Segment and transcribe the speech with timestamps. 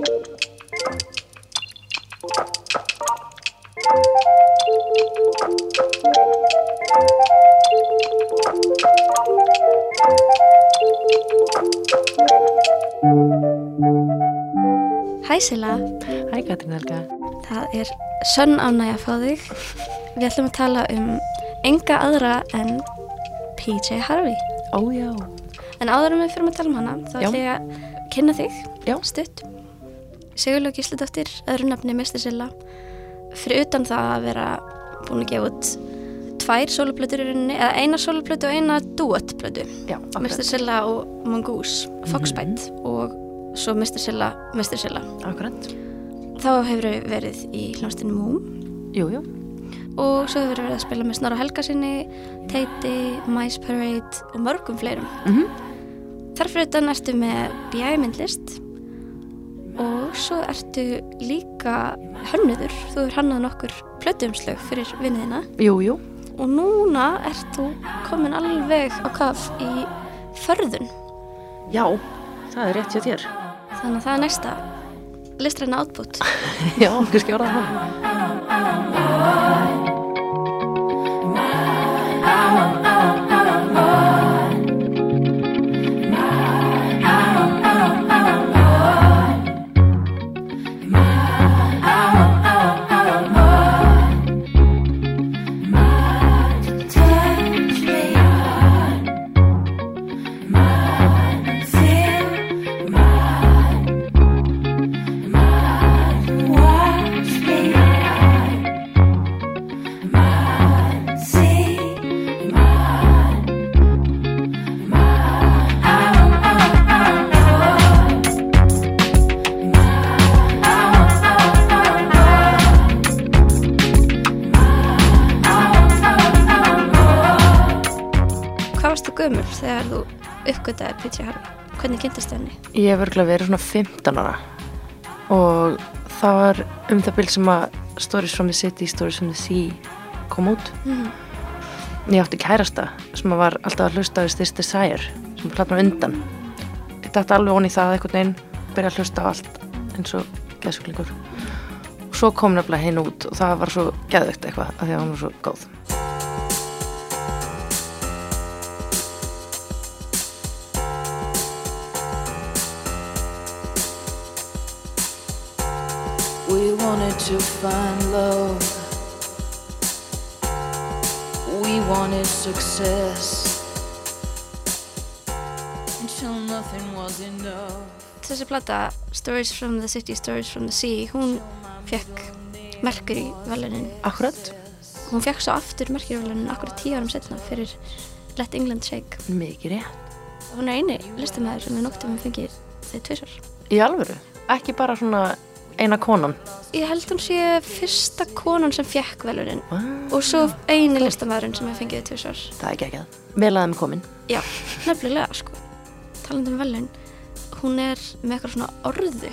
[0.00, 0.06] Hæ
[15.40, 15.76] Silla,
[16.32, 17.00] Hæ Katrín Helga.
[17.44, 17.88] það er
[18.34, 19.44] sönn ánægja að fá þig.
[20.16, 21.10] Við ætlum að tala um
[21.64, 22.80] enga aðra en
[23.60, 24.36] PJ Harvey.
[24.72, 25.12] Ó já.
[25.80, 27.60] En áður en við fyrir að tala um hana, þá ætlum ég að
[28.10, 28.52] kynna þig
[28.86, 28.96] Já.
[29.02, 29.49] stutt.
[30.38, 32.20] Sigurlaug Gísladóttir, öðru nafni Mr.
[32.22, 32.48] Silla.
[33.38, 34.46] Fyrir utan það að vera
[35.06, 35.70] búin að gefa út
[36.40, 39.66] tvær soloplötur í rauninni, eða eina soloplötu og eina duettplötu.
[39.90, 40.44] Já, Mr.
[40.46, 43.12] Silla og Mongoose, Foxbite og
[43.58, 44.00] svo Mr.
[44.00, 44.78] Silla, Mr.
[44.80, 45.02] Silla.
[45.28, 45.68] Akkurat.
[46.40, 48.38] Þá hefur verið í hljómsdynni Moom
[48.96, 49.20] Jú, jú.
[50.00, 52.08] og svo hefur verið að spila með Snorra Helga sinni,
[52.50, 52.94] Teiti,
[53.28, 55.06] Mice Parade og mörgum fleirum.
[55.28, 55.44] Mm
[56.40, 58.54] Þarfur utan ertu með BI myndlist
[59.80, 60.84] og svo ertu
[61.24, 61.94] líka
[62.30, 62.72] hönnuður.
[62.92, 65.94] Þú er hannað nokkur plötuumslög fyrir vinniðina Jú, jú.
[66.40, 67.68] og núna ert þú
[68.08, 69.70] komin alveg á kaf í
[70.44, 70.88] förðun.
[71.72, 71.84] Já,
[72.54, 73.26] það er rétt hjá þér.
[73.80, 74.54] Þannig að það er næsta
[75.40, 76.20] listræna átbútt.
[76.82, 77.68] Já, kannski orða það.
[129.20, 129.98] Gömul þegar þú
[130.48, 131.56] uppgötaði PJ Harvey?
[131.76, 132.54] Hvernig kynntist henni?
[132.72, 134.38] Ég hef örgulega verið svona 15 ára
[135.34, 135.76] og
[136.20, 136.60] það var
[136.94, 139.68] um það byrj sem að Stories from the City, Stories from the Sea
[140.32, 140.72] kom út.
[140.86, 141.10] Mm.
[142.14, 146.16] Ég átti kærasta sem að var alltaf að hlusta á This Desire sem platna undan.
[147.04, 148.34] Dætti alveg onni í það einhvern veginn,
[148.72, 149.64] byrja að hlusta á allt
[149.98, 151.12] eins og geðsuglingur.
[152.08, 155.02] Og svo kom nefnilega hinn út og það var svo geðvögt eitthvað af því að
[155.04, 155.99] hún var svo góð.
[166.90, 168.58] Wanted to find love.
[171.62, 173.22] We wanted success.
[176.02, 177.78] Until nothing was enough.
[178.26, 178.78] Þessi plata,
[179.12, 181.38] Stories from the City, Stories from the Sea, hún
[181.86, 182.24] fekk
[182.82, 183.86] Mercury velunin.
[184.02, 184.50] Akkurat,
[185.12, 187.70] Hún fekk svo aftur Mercury velunin akkur tíu árum setna fyrir
[188.38, 189.20] Let England Shake.
[189.30, 190.18] mikið rétt.
[190.56, 192.58] Hún er eini listamæður sem við nóttum við fengið
[192.90, 193.38] þeir tvisar.
[193.70, 194.18] Í alvöru,
[194.50, 195.22] ekki bara svona
[195.80, 196.34] eina konan.
[196.76, 197.36] Ég held hún sé
[197.66, 199.82] fyrsta konan sem fekk velunin Ah,
[200.14, 202.42] og svo eini listamæðurinn sem við fengið þeir tvisar.
[202.60, 203.18] það er ekki ekki að.
[203.44, 204.02] Vel að þeim komin.
[204.30, 204.40] Já,
[204.86, 205.52] nefnilega sko.
[206.26, 206.88] Talandi um velun,
[207.62, 209.32] hún er með eitthvað svona orðu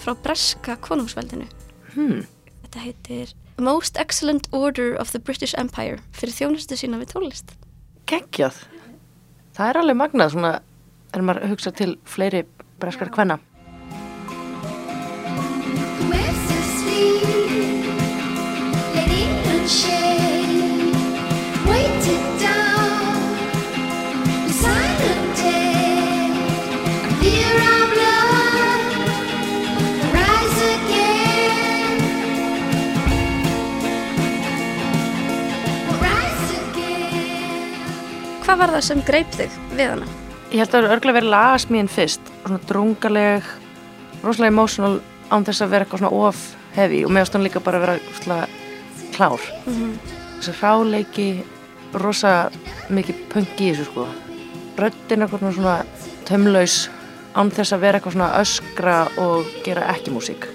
[0.00, 1.48] frá breska konungsveldinu.
[1.94, 2.22] Hmm.
[2.62, 7.50] Þetta heitir Most Excellent Order of the British Empire fyrir þjónustu sína við tónlist.
[8.06, 8.54] Geggjað.
[9.56, 10.52] Það er alveg magnað svona,
[11.12, 12.44] er maður að hugsa til fleiri
[12.80, 13.36] breskar kvenna.
[38.50, 40.06] Hvað var það sem greip þig við hana?
[40.50, 43.50] Ég held að það eru örgulega verið lagasmíðin fyrst, svona drungaleg,
[44.24, 44.96] rosalega emotional
[45.30, 46.40] án þess að vera eitthvað svona of
[46.76, 48.40] heavy og meðast hann líka bara að vera svona
[49.14, 49.46] klár.
[50.40, 51.28] Þessi hráleiki,
[52.00, 52.34] rosa
[52.92, 54.06] mikið punk í þessu sko.
[54.80, 55.76] Röddin eitthvað svona
[56.28, 56.78] tömlaus
[57.34, 60.48] án þess að vera eitthvað svona öskra og gera ekki músík.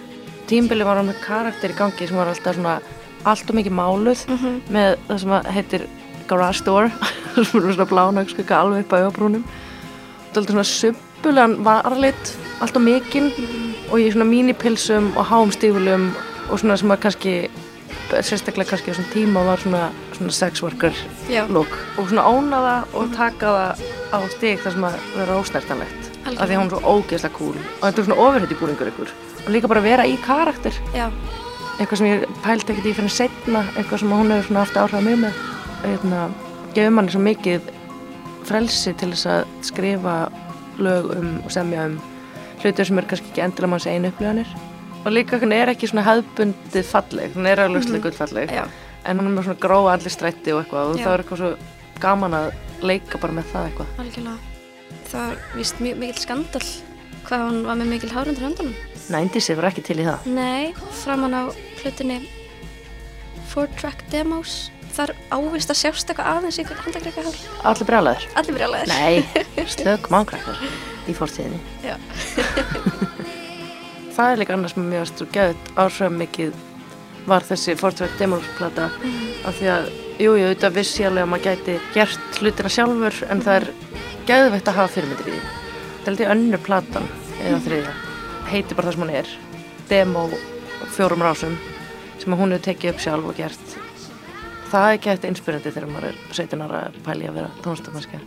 [0.49, 2.79] Tímbili var hann með karakter í gangi sem var alltaf svona
[3.25, 4.25] allt og mikið máluð
[4.73, 5.85] með það sem að heitir
[6.29, 6.89] Garage Door
[7.33, 9.09] sem er svona blánögskugga alveg upp á er
[10.35, 13.31] alltaf svona subbulegan varlit allt og mikinn
[13.91, 16.09] og í svona mínipilsum og háum stífulum
[16.49, 17.35] og svona sem að kannski
[18.25, 20.93] sérstaklega kannski á þessum tíma var svona, svona sex worker
[21.49, 21.71] look.
[21.97, 26.11] Og svona óna það og taka það á stík þar sem að vera ósnertanlegt.
[26.25, 27.57] Af því hún er svo ógeðslega cool.
[27.57, 29.13] Og þetta er svona ofurheit í búningur ykkur.
[29.45, 30.77] Og líka bara vera í karakter.
[30.95, 31.09] Já,
[31.77, 34.97] eitthvað sem ég pældi ekkert í fyrir setna eitthvað sem hún hefur svona haft áhrif
[34.97, 35.43] á mig með.
[35.85, 36.25] Hérna,
[36.73, 37.71] gefur manni svo mikið
[38.45, 40.17] frelsi til þess að skrifa
[40.81, 41.97] lög um og semja um
[42.65, 44.49] hlutur sem er kannski ekki endilega manns einu upplifanir
[45.05, 48.63] og líka hún er ekki svona hefðbundið falleg, hún er alveg mm falleg já,
[49.05, 51.03] en hún er með svona gróa allir strætti og eitthvað og Já.
[51.05, 51.51] það er eitthvað svo
[52.01, 52.47] gaman að
[52.81, 54.37] leika bara með það eitthvað algjörlega.
[55.05, 56.63] Það var vist mjög mikil skandal
[57.25, 58.73] hvað hún var með mikil hár undir höndunum.
[59.05, 60.73] 90's var ekki til í það Nei,
[61.03, 61.41] framan á
[61.83, 62.23] hlutinni
[63.51, 64.71] Four Track Demos.
[64.95, 67.39] Þar ávist að sjást eitthvað aðeins í hár.
[67.67, 68.91] allir brjálæður Allir brjálæðir.
[68.95, 69.45] Nei,
[69.75, 71.95] slök mánkrakkar í fórstíðinni Já.
[74.15, 76.51] Það er líka annars með mjög að geðut áhrifum mikið
[77.25, 78.89] var þessi Fortrætt Demons-plata
[79.45, 79.87] af því að,
[80.21, 83.67] jú, jú, þetta vissi alveg að maður gæti gert hlutina sjálfur en það er
[84.29, 85.53] geðveitt að hafa fyrirmyndir í því.
[85.95, 87.09] Það held ég önnur platan
[87.41, 87.95] eða þriðja.
[88.51, 89.33] Heiti bara það sem hún er.
[89.89, 91.57] Demo á fjórum rásum
[92.21, 93.75] sem hún hefur tekið upp sjálf og gert.
[94.71, 98.21] Það er gett inspirandi þegar maður er 17 ára pæli að vera tónstamanskja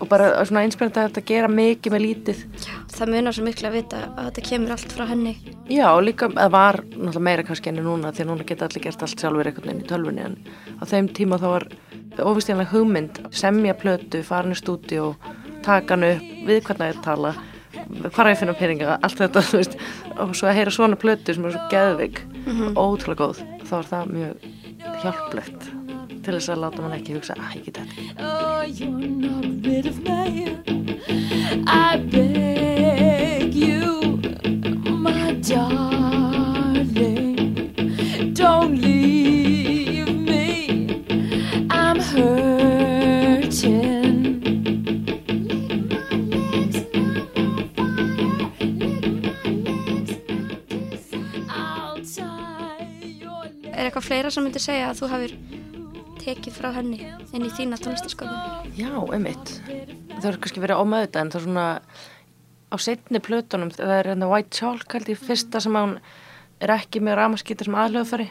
[0.00, 2.42] og bara svona inspirandi að þetta gera mikið með lítið.
[2.96, 5.34] Það munar svo miklu að vita að þetta kemur allt frá henni.
[5.72, 8.86] Já, og líka, það var náttúrulega meira kannski enn núna því að núna geta allir
[8.86, 10.38] gert allt sjálfur einhvern veginn í tölvunni en
[10.80, 11.68] á þeim tíma þá var
[12.20, 15.12] óvistjánlega hugmynd semja plötu, farin í stúdíu
[15.66, 17.34] taka hann upp, við hvernig ég tala
[17.86, 19.76] hvað er ég að finna peninga, allt þetta veist,
[20.16, 22.22] og svo að heyra svona plötu sem er svo geðvig
[22.72, 24.46] og ótrúlega góð þá er það mjög
[25.02, 25.68] hjálplegt
[26.26, 29.86] til þess að láta mann ekki hugsa að ég get þetta Oh, you're not rid
[29.86, 30.58] of me.
[31.66, 34.18] I beg you,
[34.90, 36.34] my darling,
[38.34, 41.04] don't leave me.
[41.70, 43.84] I'm hurting.
[51.48, 52.88] I'll tie
[53.22, 55.32] your Er eitthvað fleira sem myndi segja að þú hafir
[56.26, 58.74] tekið frá henni inn í þína tónlistaskapin?
[58.78, 59.52] Já, einmitt.
[60.16, 61.66] Það er kannski verið ómöðuð en það er svona
[62.66, 65.96] á setni plötunum, það er hérna White Chalk held ég fyrsta sem hún
[66.62, 68.28] er ekki með ramaskýtar sem aðlöðfæri.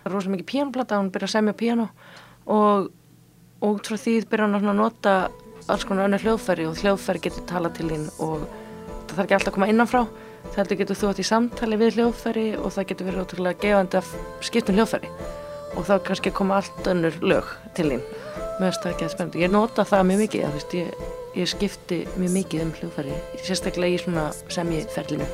[0.00, 1.88] Það er rosa mikið píanoplata, hún byrjar að semja píano
[2.48, 2.90] og
[3.64, 5.14] út frá því byrjar hún að nota
[5.68, 9.52] alls konar önnur hljóðfæri og hljóðfæri getur tala til þín og það þarf ekki alltaf
[9.52, 10.04] að koma innanfrá.
[10.54, 14.12] Það getur þú átt í samtali við hljóðfæri og það getur verið ótrúlega gefandi að
[14.44, 15.43] skiptum hljóðfæri
[15.74, 18.04] og þá kannski koma allt önnur lög til þín.
[18.60, 19.42] Mér finnst það ekki að spennandi.
[19.44, 21.08] Ég nota það mjög mikið það, veist, ég,
[21.40, 25.28] ég skipti mjög mikið um hljóðfæri sérstaklega í svona semjiferlinu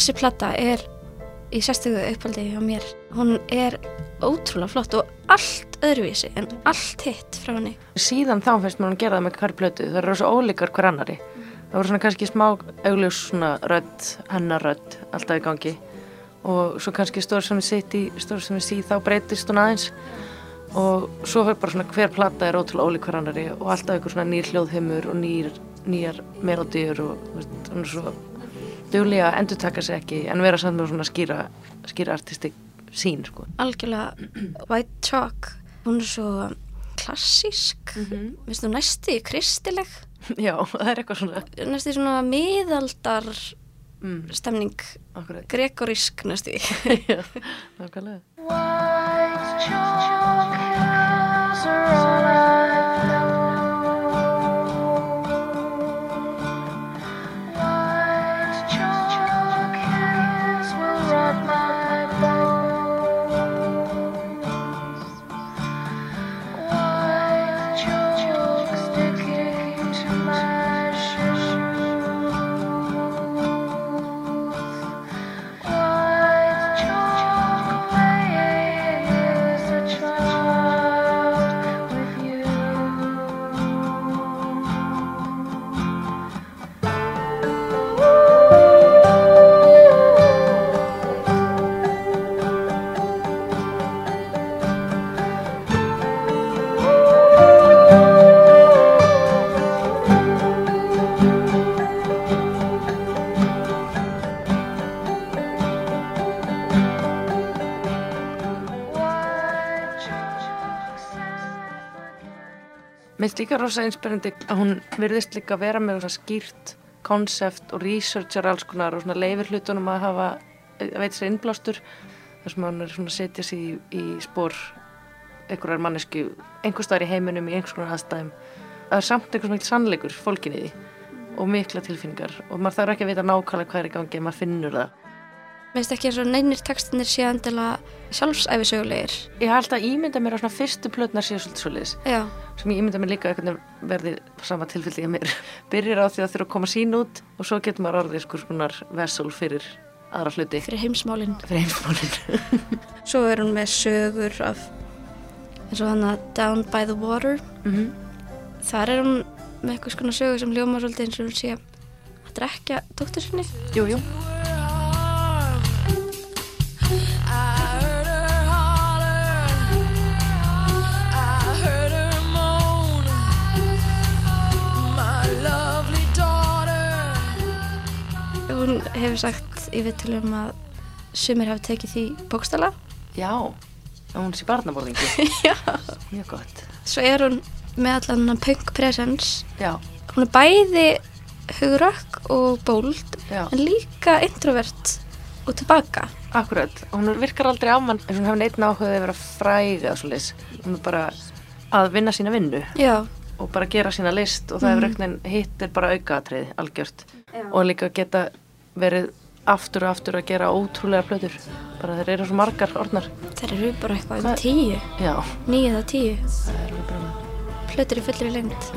[0.00, 0.80] Þessi platta er
[1.52, 2.84] í sérstöku upphaldi hjá mér.
[3.12, 3.74] Hún er
[4.24, 7.74] ótrúlega flott og allt öðruvísi en allt hitt frá henni.
[8.00, 10.88] síðan þá finnst mér hún gera það með hver plötu það eru svo ólíkar hver
[10.88, 15.74] annari það voru svona kannski smá augljós svona rödd, hennar rödd alltaf í gangi
[16.48, 19.60] og svo kannski stór sem við sitt í stór sem við sí þá breytist hún
[19.60, 19.90] aðeins
[20.80, 24.16] og svo er bara svona hver plata er ótrúlega ólík hver annari og alltaf einhver
[24.16, 25.52] svona nýr hljóðheimur og nýr,
[25.84, 28.28] nýjar melodíur og þú veist,
[28.90, 31.38] er duglega að endur taka sig ekki en vera samt með svona skýra
[31.90, 32.54] skýra artistik
[32.90, 34.14] sín sko Algjörlega
[34.70, 35.52] White Chalk.
[35.84, 36.50] Hún er svo
[37.00, 37.94] klassísk.
[37.96, 38.36] Mm -hmm.
[38.46, 39.86] Vistu næsti kristileg.
[40.36, 43.24] já, það er eitthvað svona Næsti svona miðaldar
[44.02, 44.80] mm, stemning.
[45.14, 46.50] akkurat Gregorísk næsti.
[47.08, 47.22] já,
[47.78, 52.09] nákvæmlega White chalk hills are all
[113.50, 114.68] líka rosa inspirandi að hún
[115.02, 120.26] virðist líka vera með skýrt konsept og researchar alls konar og leifir hlutunum að hafa
[120.78, 121.80] að veit sér innblástur
[122.44, 124.54] þar sem hann er svona að setja sig í, í spór
[125.50, 126.22] einhverjar mannesku
[126.62, 128.30] einhver staðar í heiminum í einhvers konar aðstæðum
[128.92, 130.70] það er samt einhvers mikil sannleikur fólkin í því
[131.42, 134.28] og mikla tilfinningar og maður þarf ekki að vita nákvæmlega hvað er í gangi en
[134.28, 135.09] maður finnur það
[135.70, 137.78] Mér finnst ekki eins og neynir textinir séu endilega
[138.10, 139.12] sjálfsæfisögulegir.
[139.38, 142.24] Ég har alltaf ímyndað mér á svona fyrstu plötnar síðan svolítið svoleiðis Já,
[142.58, 143.34] sem ég ímynda mér líka
[143.92, 145.34] verði sama tilfelli að mér
[145.70, 148.40] byrjar á því að þurfa að koma sín út og svo getur maður orðið sko
[148.42, 149.68] skonar vessel fyrir
[150.10, 151.36] aðra hluti fyrir heimsmálinn.
[151.46, 152.50] fyrir heimsmálin
[153.10, 154.64] Svo er hún með sögur af
[155.70, 157.38] eins og hann að Down by the Water.
[157.62, 157.92] mm
[158.66, 159.14] Þar er hún
[159.62, 163.46] með eitthvað skona sögur sem ljóma svolítið eins og hún sé að drekja dóttur sinni.
[163.76, 163.86] Jú,
[178.96, 180.52] hefur sagt í viðtölum að
[181.16, 182.72] sumir hafi tekið því bókstala.
[183.16, 183.30] já
[184.14, 185.54] hún sé barnaborðingi Já.
[186.10, 187.40] mjög gott Svo er hún
[187.76, 189.44] með allan punk presence.
[189.60, 189.76] já,
[190.14, 190.86] Hún er bæði
[191.60, 194.98] hugrökk og bóld já, en líka introvert
[195.46, 196.08] og tilbaka.
[196.32, 199.14] akkurat hún virkar aldrei á mann eins og hún hefur neitt áhugaði að vera
[200.10, 201.04] leis hún er bara
[201.72, 203.06] að vinna sína vinnu Já,
[203.38, 204.78] og bara gera sína list og það mm.
[205.26, 207.04] hitt er bara aukaatriði algjört
[207.50, 208.28] og líka geta
[208.82, 209.10] verið
[209.50, 211.36] aftur og aftur að gera ótrúlega plötur.
[211.80, 213.08] Bara þeir eru svo margar orðnar.
[213.40, 215.14] Þær eru bara eitthvað um tíu, já,
[215.48, 216.16] níu eða tíu.
[216.26, 217.12] það er alveg bara
[217.70, 218.70] Plötur í fullri lengt.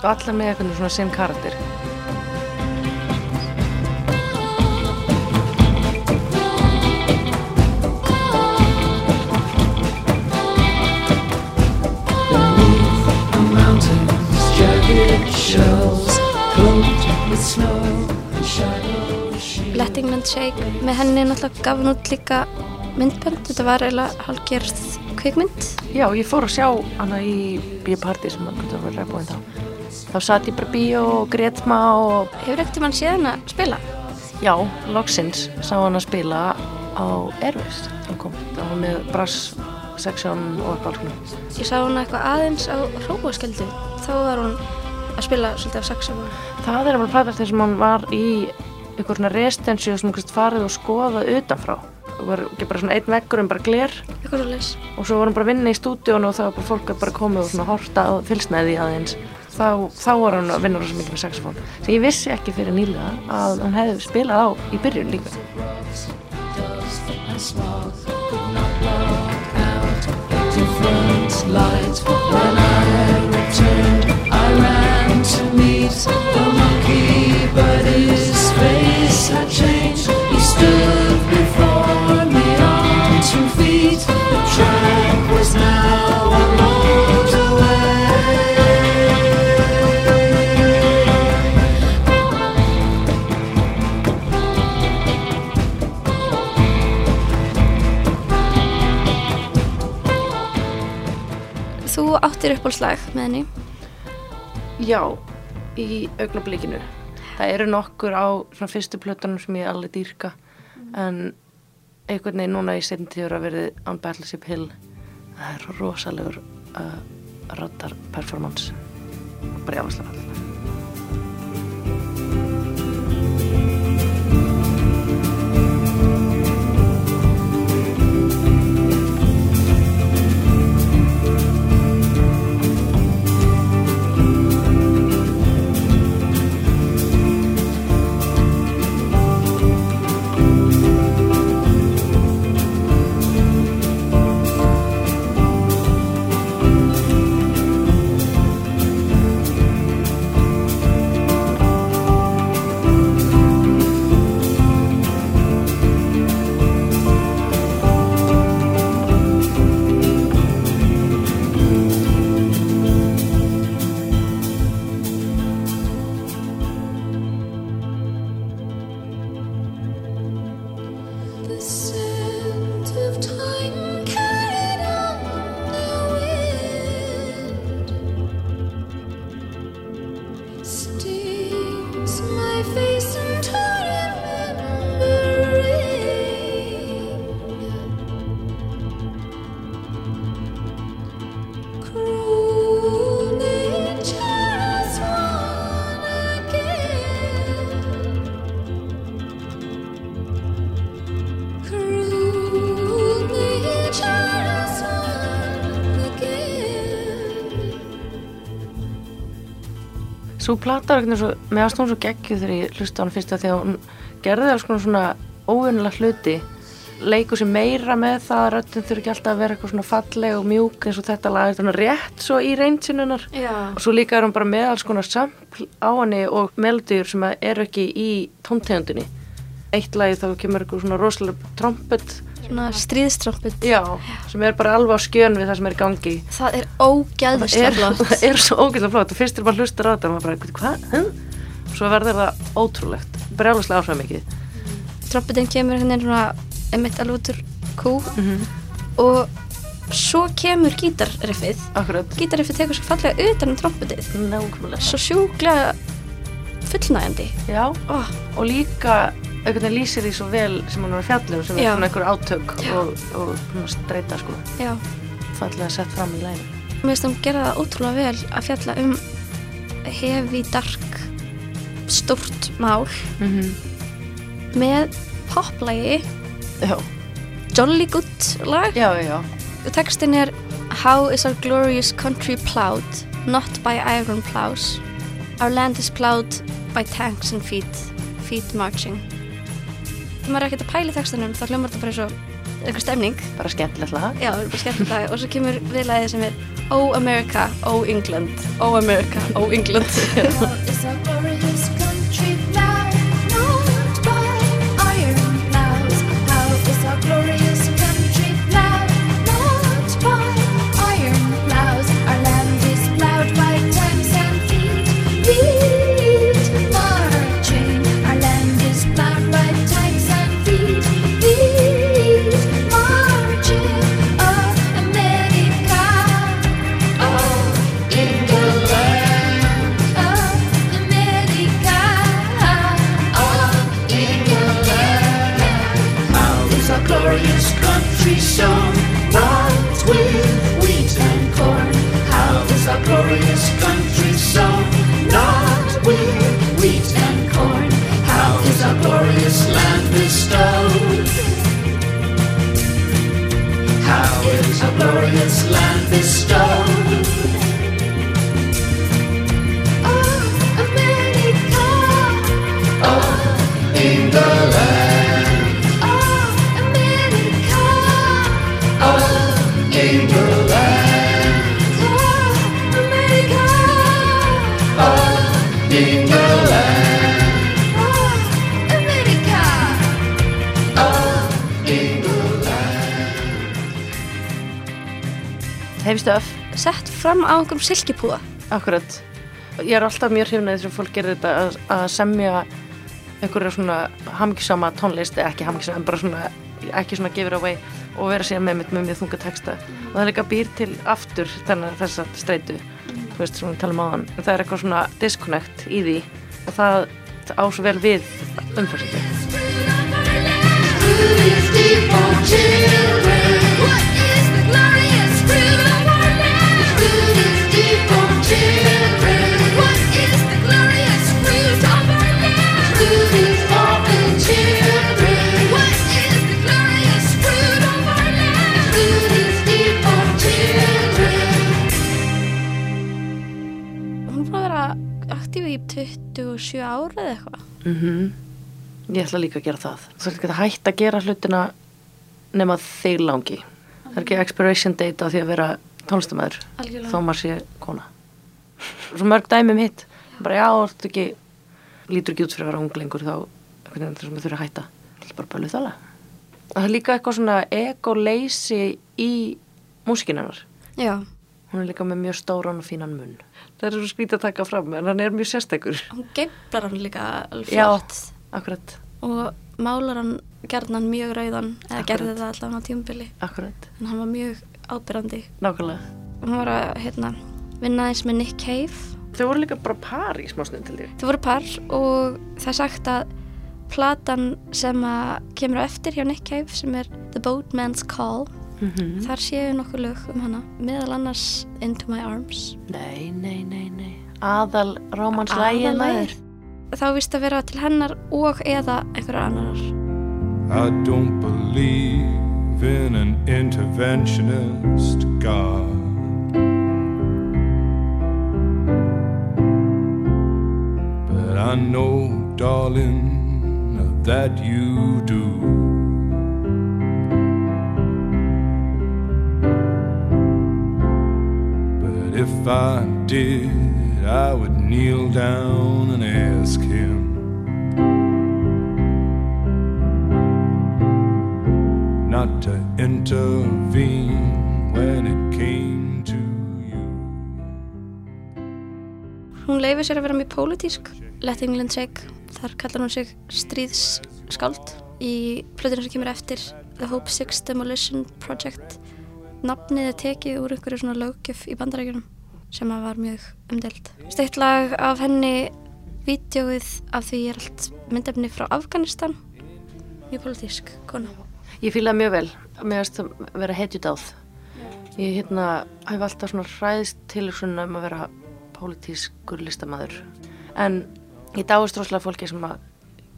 [0.00, 1.56] og allar með eitthvað svona sem karakter.
[13.54, 16.18] Mountains, jagged shells,
[16.54, 17.79] coated with snow
[20.00, 20.68] Letting Man Shake.
[20.80, 22.36] Með henni náttúrulega gaf hún út líka
[22.96, 24.78] myndbönd, þetta var eiginlega hálfgerð
[25.20, 25.66] kvikmynd.
[25.92, 29.34] Já, ég fór að sjá hana í bíoparti sem maður getur að ræðbúin þá.
[30.14, 33.34] Þá satt ég bara í bíó og grét smá og Hefur ekkert mann séð hana
[33.50, 33.76] spila?
[34.40, 34.54] já,
[34.88, 36.40] loksins sá hann að spila
[36.96, 37.04] á
[37.44, 37.82] Airways.
[38.06, 39.36] Sem kom, það var með brass
[40.00, 43.68] section og eitthvað alls Ég sá hana eitthvað aðeins á hróaskjöldu.
[44.00, 44.56] Þá var hún
[45.12, 48.24] að spila svolítið af saxofón Það er alveg plata þess að hann var í
[49.02, 51.76] ykkur svona residency sem hann farið og skoðað utanfrá.
[52.10, 55.20] Það var ekki bara svona einn veggur en bara gler eitthvað svo leys og svo
[55.20, 57.52] vorum bara að vinna í stúdíun og það var bara fólk að bara komið og
[57.52, 59.16] svona horta og því aðeins.
[59.50, 62.76] Þá, þá var hann að vinna rosa mikið með saxofón sem ég vissi ekki fyrir
[62.76, 65.30] nýlega að hann hefði spilað á í byrjun líka.
[72.00, 72.86] When I
[73.26, 76.79] returned, I ran to meet the
[102.40, 103.40] Þú áttir uppáhaldslag með henni
[104.88, 105.02] Já,
[105.76, 106.78] í augnablíkinu.
[107.36, 110.30] Það eru nokkur á svona fyrstu plötunum sem ég alveg dýrka
[110.96, 111.34] en
[112.08, 114.70] einhvern veginn núna í setjum tíður að verið on Battleship Hill
[115.36, 116.98] það er rosalegur uh,
[117.60, 118.72] rattar performance
[119.66, 120.48] bara jáfnvæslega fallega.
[210.50, 213.32] Svo plata var eitthvað svo, með aðstofn svo geggjuð þegar ég hlusta á hann fyrst
[213.36, 213.76] að hún
[214.24, 215.02] gerði alls konar svona
[215.46, 216.32] óvinnilega hluti.
[217.12, 220.34] Leikur sér meira með það að röddin þurfi ekki alltaf að vera eitthvað svona falleg
[220.40, 221.52] og mjúk eins og þetta lag.
[221.52, 225.06] Er svona rétt svo í reynsinunar og svo líka er hún bara með alls konar
[225.06, 228.10] sampl á henni og melodýr sem eru ekki í
[228.42, 229.06] tóntegundinni.
[229.70, 232.16] Eitt lagi þá kemur eitthvað svona rosalega trompet
[232.50, 233.62] Svona stríðstramput.
[233.62, 233.80] já,
[234.28, 237.66] sem er bara alveg á skjön við það sem er í gangi Það er ógæðislega
[237.70, 238.00] er, flott.
[238.10, 240.36] það er svo ógæðlega flott og fyrst er bara hlustur á þetta og maður bara,
[240.42, 241.10] "Bíddu, hvað, hm?
[241.76, 244.22] svo verður það ótrúlegt bara alveg áhrifað mikið
[245.10, 246.34] Trompetin kemur einhvern veginn svona
[246.74, 247.38] einmitt alveg út úr
[247.80, 247.94] kú
[248.98, 249.28] og
[249.90, 251.56] svo kemur gítarriffið.
[251.74, 254.06] akkurat, Gítarriffið tekur svo fallega utan um trompetið.
[254.30, 255.74] nákvæmlega Svo sjúklega
[256.70, 257.26] fullnægjandi.
[257.48, 261.56] já, Oh, og líka einhvern veginn lýsir því svo vel sem hann var fjallum sem
[261.56, 261.70] Já.
[261.70, 264.74] er svona einhver átök og, og streyta sko já.
[265.38, 268.94] fallega sett fram í læginu Mér finnst hún gera það ótrúlega vel að fjalla um
[269.84, 271.00] hefi, dark,
[271.88, 272.86] stórt mál
[273.20, 273.50] mm
[274.50, 274.96] með
[275.30, 276.00] poplægi,
[277.54, 278.74] jolly good lag.
[278.74, 279.22] já, já,
[279.72, 280.32] Textin er
[280.70, 282.84] How is our glorious country plowed,
[283.26, 284.80] not by iron plows.
[285.40, 286.42] Our land is plowed
[286.74, 287.76] by tanks and feet,
[288.22, 289.00] feet marching.
[290.30, 292.12] Maður er ekkert að pæla í textinum þá hljómar þetta bara eins og
[292.60, 293.16] eitthvað stemning.
[293.38, 296.38] bara skemmtilegt lag Já, bara skemmtilegt lag og svo kemur viðlagið sem er
[296.70, 299.90] Oh America, Oh England, Oh America, Oh England.
[355.14, 356.38] is our glorious land bestowed?
[356.38, 356.89] Oh,
[386.00, 386.24] hefi stöf,
[386.56, 388.18] Sett fram á einhverjum silkipúða.
[388.50, 389.02] akkurat.
[389.62, 392.44] Ég er alltaf mjög hrifnað þess að fólk gerir þetta að, að semja
[393.22, 396.30] einhverja svona hamgisama tónlist eða ekki hamgisama, en bara svona
[396.72, 397.56] ekki svona give it away
[397.98, 399.52] og vera síðan með, með, með mjög þunga texta.
[399.52, 402.56] Og það er líka býr til aftur þennan þess að streitu.
[402.86, 405.98] Þú veist, svona við talum á hann það er eitthvað svona disconnect í því
[406.46, 406.76] og það
[407.36, 408.02] á svo vel við
[408.56, 409.00] umfærsandi
[435.94, 437.46] 27 ára eða eitthvað.
[437.64, 438.10] mm
[438.90, 439.82] ég ætla líka að gera það.
[439.94, 441.40] Þú ætla ekki að hætta að gera hlutina
[442.34, 443.36] nema þig langi.
[443.84, 445.46] Það er ekki expiration date á því að vera
[445.86, 446.40] tónlistamæður
[446.90, 447.84] þó maður sé kona.
[448.96, 449.86] Svo mörg dæmi um hitt.
[450.18, 451.06] Bara já, þú ekki
[451.90, 453.14] lítur ekki út fyrir að vera ung lengur þá
[453.70, 454.66] við þurfum að hætta.
[454.98, 455.72] Það er bara bæluð þala
[456.54, 458.62] það er líka eitthvað svona ego-leysi
[459.00, 459.12] í
[459.88, 460.42] músikinarnar
[460.78, 461.02] Já,
[461.52, 463.16] hún er líka með mjög stóran og fínan munn.
[463.58, 466.78] Það er svo skrítið að taka fram en hann er mjög sérstækur hún geiflar hann
[466.84, 467.66] líka alveg Já.
[467.66, 468.12] flott.
[468.32, 470.12] akkurat, og málar hann
[470.48, 471.88] gerðan mjög rauðan eða Akkurat.
[471.90, 475.80] gerði það allavega á tímubili akkurat, en hann var mjög ábyrrandi nákvæmlega.
[476.20, 477.14] Hún var að hérna,
[477.60, 478.72] vinna eins með Nick Cave.
[479.16, 480.86] Þau voru líka bara par í smá snund til því.
[481.00, 481.42] þau voru par
[481.74, 483.16] og það er sagt að
[483.70, 488.26] platan sem að kemur á eftir hjá Nick Cave sem er The Boatman's Call
[488.60, 493.70] Mm þar séu nokkuð lög um hana meðal annars Into My Arms Nei, nei, nei,
[493.70, 493.94] nei.
[494.20, 495.78] Aðal rómanslægið Aðallagið.
[495.80, 496.16] maður.
[496.76, 499.62] þá vist að vera til hennar og eða einhverjar annarar
[500.50, 505.80] I don't believe in an interventionist God.
[511.70, 515.89] know, darling, that you do.
[522.20, 527.16] If I did, I would kneel down and ask him.
[532.10, 536.20] Not to intervene when it came to
[536.68, 536.84] you.
[539.46, 540.92] Hún leifir sér að vera mjög pólitísk.
[541.24, 542.04] Let England Shake,
[542.36, 544.76] þar kallar hún sig stríðsskáld.
[545.00, 546.42] Í plötinu sem kemur eftir
[546.76, 548.76] The Hope Six Demolition Project.
[549.40, 552.02] Nafnið er tekið úr einhverju svona löggjöf í bandarækjunum
[552.52, 553.22] sem að var mjög
[553.54, 553.86] umdelt.
[554.12, 555.48] Steitt lag af henni,
[556.04, 559.14] vídeóið af því er allt myndefni frá Afganistan.
[560.10, 561.08] Mjög pólitísk kona.
[561.64, 562.28] Ég fílaði mjög vel,
[562.60, 564.04] finnst það vera hetjudáð.
[565.00, 565.48] Ég hérna
[565.88, 568.10] hef alltaf svona hræðist tilhugsunum um að vera
[568.58, 570.02] pólitískur listamæður.
[570.60, 570.82] En
[571.38, 572.58] ég dáist rosalega fólki sem að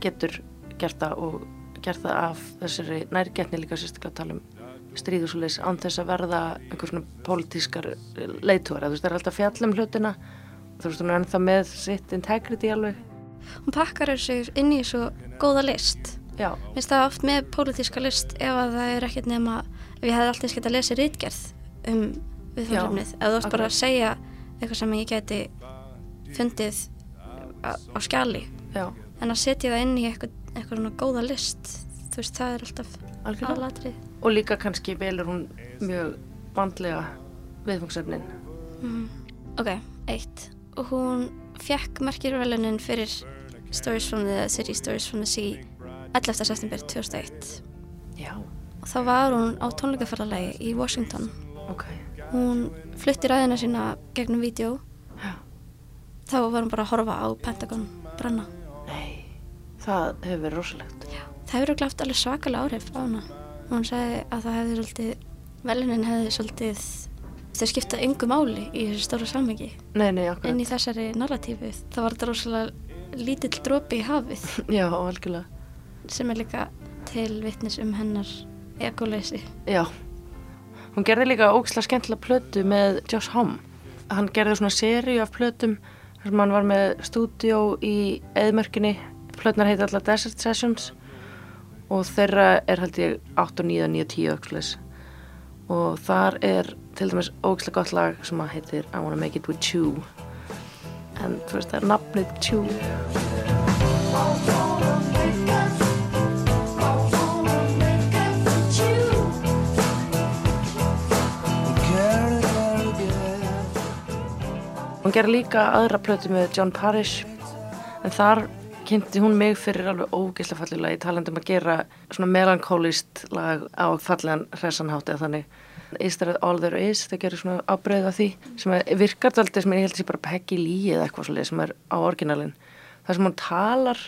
[0.06, 0.38] getur
[0.78, 1.42] gert það og
[1.82, 4.51] gert það af þessari nærgetni líka sérstaklega að
[4.92, 7.88] tala stríð og svo leys án þess að verða einhver svona pólitískar
[8.42, 8.85] leitúar.
[8.85, 10.14] Þú veist, það er alltaf fjallum hlutina
[10.81, 12.98] þú veist, hún er ennþá með sitt integrity alveg.
[13.64, 15.11] Hún pakkar sig inn í svo
[15.42, 16.18] góða list.
[16.38, 19.59] Já, Mér finnst það oft með pólitíska list ef að það er ekkert nema
[19.98, 21.40] ef ég hefði alltaf skemmt að lesa rítgerð
[21.92, 22.05] um
[22.57, 23.12] viðfóðsefnið.
[23.12, 24.14] Ef þú varst bara að segja
[24.61, 25.40] eitthvað sem ég geti
[26.33, 26.81] fundið
[27.61, 28.87] á, á skjali já,
[29.20, 31.74] en að setja það inn í eitthvað, eitthvað svona góða list
[32.12, 32.96] þú veist, það er alltaf
[33.52, 34.12] aðlatrið.
[34.22, 35.44] Og líka kannski velur hún
[35.82, 36.16] mjög
[36.54, 37.04] vandlega
[37.66, 38.22] viðfangsefnin.
[39.58, 39.68] Ok,
[40.08, 40.48] eitt.
[40.78, 41.24] Og hún
[41.62, 43.11] fekk merkir velunin fyrir
[43.72, 45.64] Stories from the City, Stories from the Sea
[46.14, 46.44] 11.
[46.44, 47.62] september 2001
[48.20, 51.30] Já, og þá var hún á tónleikaferðalagi í Washington
[51.72, 51.85] ok.
[52.35, 52.66] hún
[53.00, 54.74] flutti ræðina sína gegnum vídeo
[55.22, 55.32] Já.
[56.28, 57.87] þá var hún bara að horfa á Pentagon
[58.20, 58.44] brenna
[58.90, 59.24] Nei,
[59.80, 61.08] það hefur verið rosalegt.
[61.48, 63.22] það hefur glátt alveg svakalega áhrif á hana
[63.72, 65.26] hún sagði að það hefði svolítið
[65.70, 66.85] velunin hefði svolítið
[67.52, 70.48] þau skipta yngu máli í þessu stóra samhengi Nei, nei, akkurat.
[70.50, 74.46] en í þessari narratífi það var þetta rosalega lítill dropi í hafið
[74.78, 75.44] Já, algjörlega.
[76.08, 76.68] sem er líka
[77.12, 78.28] til vittnis um hennar
[78.82, 79.85] egoleysi Já.
[80.96, 83.56] Hún gerði líka ógislega skemmtilega plötu með Josh Homme.
[84.12, 85.78] Hann gerði svona seríu af plötum
[86.22, 88.90] sem hann var með stúdíó í eðmörkinni.
[89.38, 90.90] Plötunar heiti alltaf Desert Sessions
[91.92, 94.70] og þeirra er held ég 8, 9, 9, 10 öxlis.
[95.72, 99.48] Og þar er til dæmis ógislega gott lag sem að heitir I Wanna Make It
[99.48, 100.00] With You.
[101.20, 102.64] En þú veist það er nafnið Chew.
[115.02, 117.26] Hún gerði líka aðra plötu með John Parrish
[118.02, 118.46] en þar
[118.92, 121.74] kynnti hún mig fyrir alveg ógeðslega fallega lagi talandi um að gera
[122.12, 125.44] svona melankólist lag á fallegan hressanhátt eða þannig.
[126.00, 128.26] Is there all there is, þau gerir svona ábreyð af því
[128.61, 131.48] sem að virkar daldið sem ég held að sé bara Peggy Lee eða eitthvað svolítið
[131.48, 132.52] sem er á orginalin
[133.07, 134.02] þar sem hún talar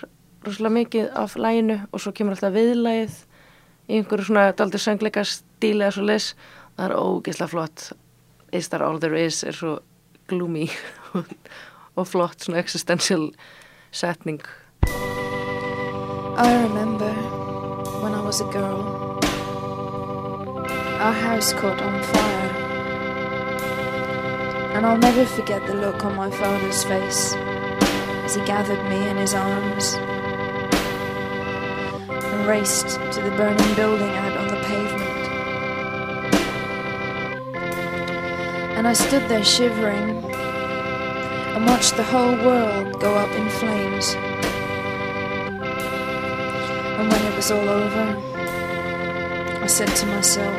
[0.45, 3.17] rosalega mikið af læginu og svo kemur alltaf viðlægið
[3.89, 7.87] í einhverju svona daldið söngleika stíli eða svolítið það er ógeðslega flott.
[8.53, 9.79] Is there all there is er svo
[10.29, 10.69] gloomy
[11.97, 13.31] og flott svona existential
[13.95, 14.45] setning
[16.37, 17.13] I remember
[18.03, 18.83] when I was a girl.
[21.01, 22.51] Our house caught on fire.
[24.75, 27.35] And I'll never forget the look on my father's face
[28.25, 29.95] as he gathered me in his arms
[32.11, 35.29] and raced to the burning building out on the pavement.
[38.77, 40.25] And I stood there shivering
[41.55, 44.17] and watched the whole world go up in flames.
[47.35, 48.17] It was all over,
[49.61, 50.57] I said to myself,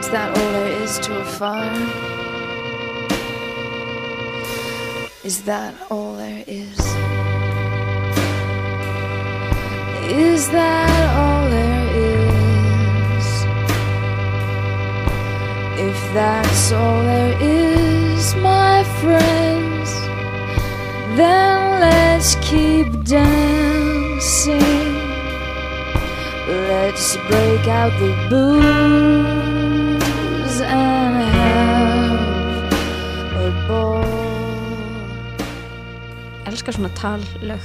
[0.00, 1.70] Is that all there is to a fire?
[5.22, 6.78] Is that all there is?
[10.10, 13.26] Is that all there is?
[15.90, 19.92] If that's all there is, my friends,
[21.16, 24.83] then let's keep dancing.
[26.84, 28.60] Let's break out the booze
[30.60, 32.20] and have
[33.40, 34.04] a ball.
[36.44, 37.64] elskar svona tallög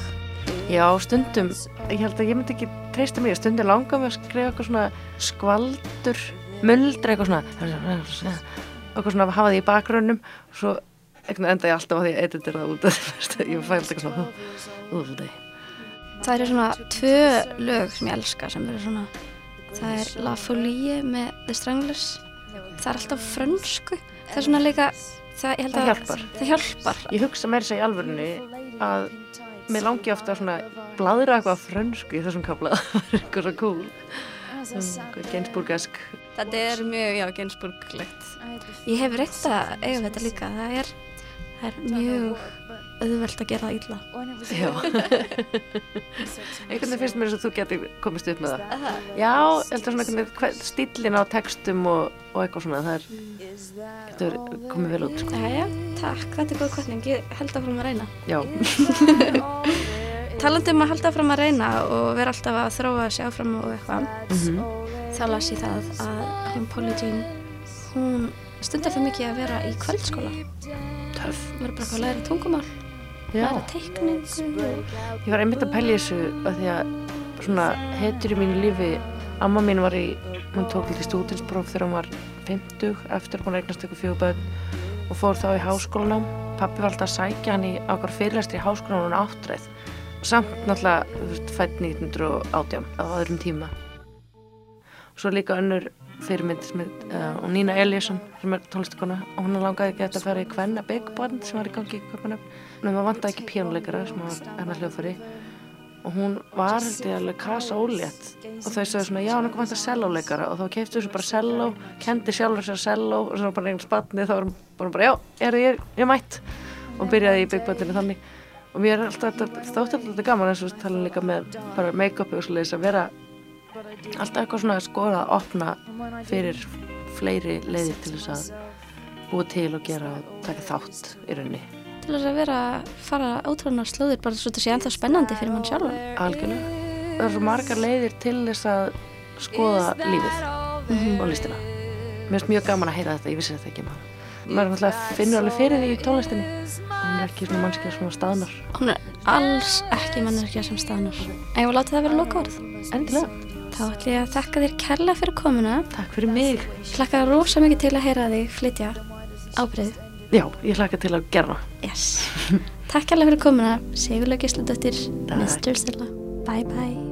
[0.71, 1.51] Já, stundum,
[1.91, 4.85] ég held að ég myndi ekki treysta mér, stundum langar mig að skrifa eitthvað svona
[5.27, 6.19] skvaldur,
[6.63, 7.43] muldra eitthvað svona,
[8.95, 10.19] eitthvað svona að hafa því í bakgrunnum,
[10.55, 10.79] svo
[11.27, 12.95] Eitthvað enda ég alltaf á því að editera það út af
[13.35, 14.31] því ég fæ alltaf eitthvað svona
[14.95, 15.48] úðldi.
[16.19, 17.19] Það eru svona tvö
[17.63, 19.05] lög sem ég elska sem eru svona
[19.69, 22.05] það er La Folie með The Stranglers
[22.79, 23.97] það er alltaf frönsku
[24.29, 24.89] það er svona líka
[25.39, 26.23] það, Það að- hjálpar.
[26.35, 28.29] það hjálpar Ég hugsa meira segja í alvörunni
[28.83, 29.09] að
[29.69, 30.57] mér langi ofta að svona
[30.97, 32.71] bladra eitthvað frönsku í þessum kapla.
[32.79, 33.85] Það er eitthvað svo cool.
[35.31, 35.95] Gainsbourgesk.
[36.35, 38.25] þetta er mjög, já, geinsburglegt
[38.89, 40.89] ég hef reynt að eiga þetta líka það er,
[41.61, 42.43] það er mjög
[42.99, 43.97] auðvelt að gera það illa.
[44.49, 44.69] Já.
[46.69, 48.63] Einhvern veginn finnst mér þess að þú getur komist upp með það.
[49.19, 52.95] Já, ég held að svona einhvern veginn stílinn á textum og, og eitthvað svona, það
[52.97, 53.03] er,
[54.09, 54.37] getur
[54.71, 55.41] komið vel út, sko.
[55.45, 55.69] Jæja,
[56.01, 58.09] takk, þetta er góð kvartning ég held áfram að reyna.
[58.29, 58.39] Já,
[60.43, 63.71] talandi um að halda áfram að reyna og vera alltaf að þróa sig áfram og
[63.73, 64.03] eitthvað
[65.17, 66.21] þá las ég það að
[66.53, 67.19] hún Polly Jean
[67.93, 68.29] hún
[68.63, 70.31] stundar það mikið að vera í kvöldskóla.
[71.17, 71.41] Töff.
[71.59, 72.88] vera bara eitthvað að læra tungumál
[73.29, 76.15] Læra teikningu ég var einmitt að pæla í þessu
[76.49, 76.87] að því að
[77.45, 77.65] svona
[77.99, 78.87] hetjur í mínu lífi,
[79.45, 80.17] amma mín var í,
[80.55, 82.09] hún tók lítið stúdinspróf þegar hún var
[82.47, 84.41] 50 eftir hún eignast eitthvað fjöguböð
[85.09, 86.25] og fór þá í háskólanám.
[86.57, 89.69] Pappi var alltaf að sækja hann í ákvar fyrirlæstri í háskólanám og áttræð.
[90.25, 91.05] Samt náttúrulega,
[91.53, 93.69] fætt 1918 á öðrum tíma.
[95.13, 95.91] Svo líka önnur
[96.25, 100.41] fyrirmynd sem er uh, Nína Eliasson sem er tónlistakona og hún langaði ekki að fara
[100.43, 102.49] í Kvenna Big Band sem var í gangi í Köpunöfn
[102.83, 105.13] en maður vantaði ekki píónuleikara sem var hennar hljóðfæri.
[106.07, 108.29] Og hún var held ég alveg kasa ólétt.
[108.47, 111.27] Og þau sagði svona já, hann er komið að selloleikara og þá keiftu þessu bara
[111.27, 111.65] selló
[111.99, 115.13] kendi sjálfur sér selló og svona bara einn spatni þá var hún bara, bara já,
[115.49, 116.39] er, ég, ég er mætt.
[116.99, 118.23] Og byrjaði í Big Bandinu þannig.
[118.69, 121.91] Og mér er alltaf, þetta- þótti alltaf þetta gaman eins og tala líka með bara
[121.91, 123.03] make-upi og svoleiðis að vera
[123.69, 125.73] alltaf eitthvað svona að skoða að opna
[126.29, 126.61] fyrir
[127.19, 128.65] fleiri leiðir til þess að
[129.29, 131.61] búa til og gera og taka þátt í rauninni.
[132.05, 135.53] Til þess að vera að fara ótrúna slóðir bara svo þetta sé ennþá spennandi fyrir
[135.53, 135.97] mann sjálfan.
[136.17, 136.77] Algjörlega.
[137.19, 138.93] Það eru margar leiðir til þess að
[139.43, 141.59] skoða lífið og listina.
[142.29, 144.15] Mér finnst mjög gaman að heyra þetta, ég vissi þetta ekki maður.
[144.49, 146.45] Náttúrulega finnur alveg fyrir því í tónlistinni.
[146.89, 148.55] Hún er ekki svona mannskja svona staðnar.
[148.79, 151.21] Hún er alls ekki manneskja sem staðnar.
[151.53, 152.57] En ég vil láta það vera loka orð
[152.95, 153.48] endilega,
[153.79, 156.65] þá ætlum ég að þakka þér kærlega fyrir komuna takk fyrir mig
[156.97, 158.89] hlakka rosa mikið til að heyra þig flytja
[159.55, 159.93] ábreið
[160.35, 162.07] já, ég hlakka til að gera yes.
[162.91, 165.45] takk kærlega fyrir komuna Sigurlaug Gísladóttir, Takk.
[165.45, 165.79] Mr.
[165.79, 166.09] Silla
[166.43, 167.08] bye bye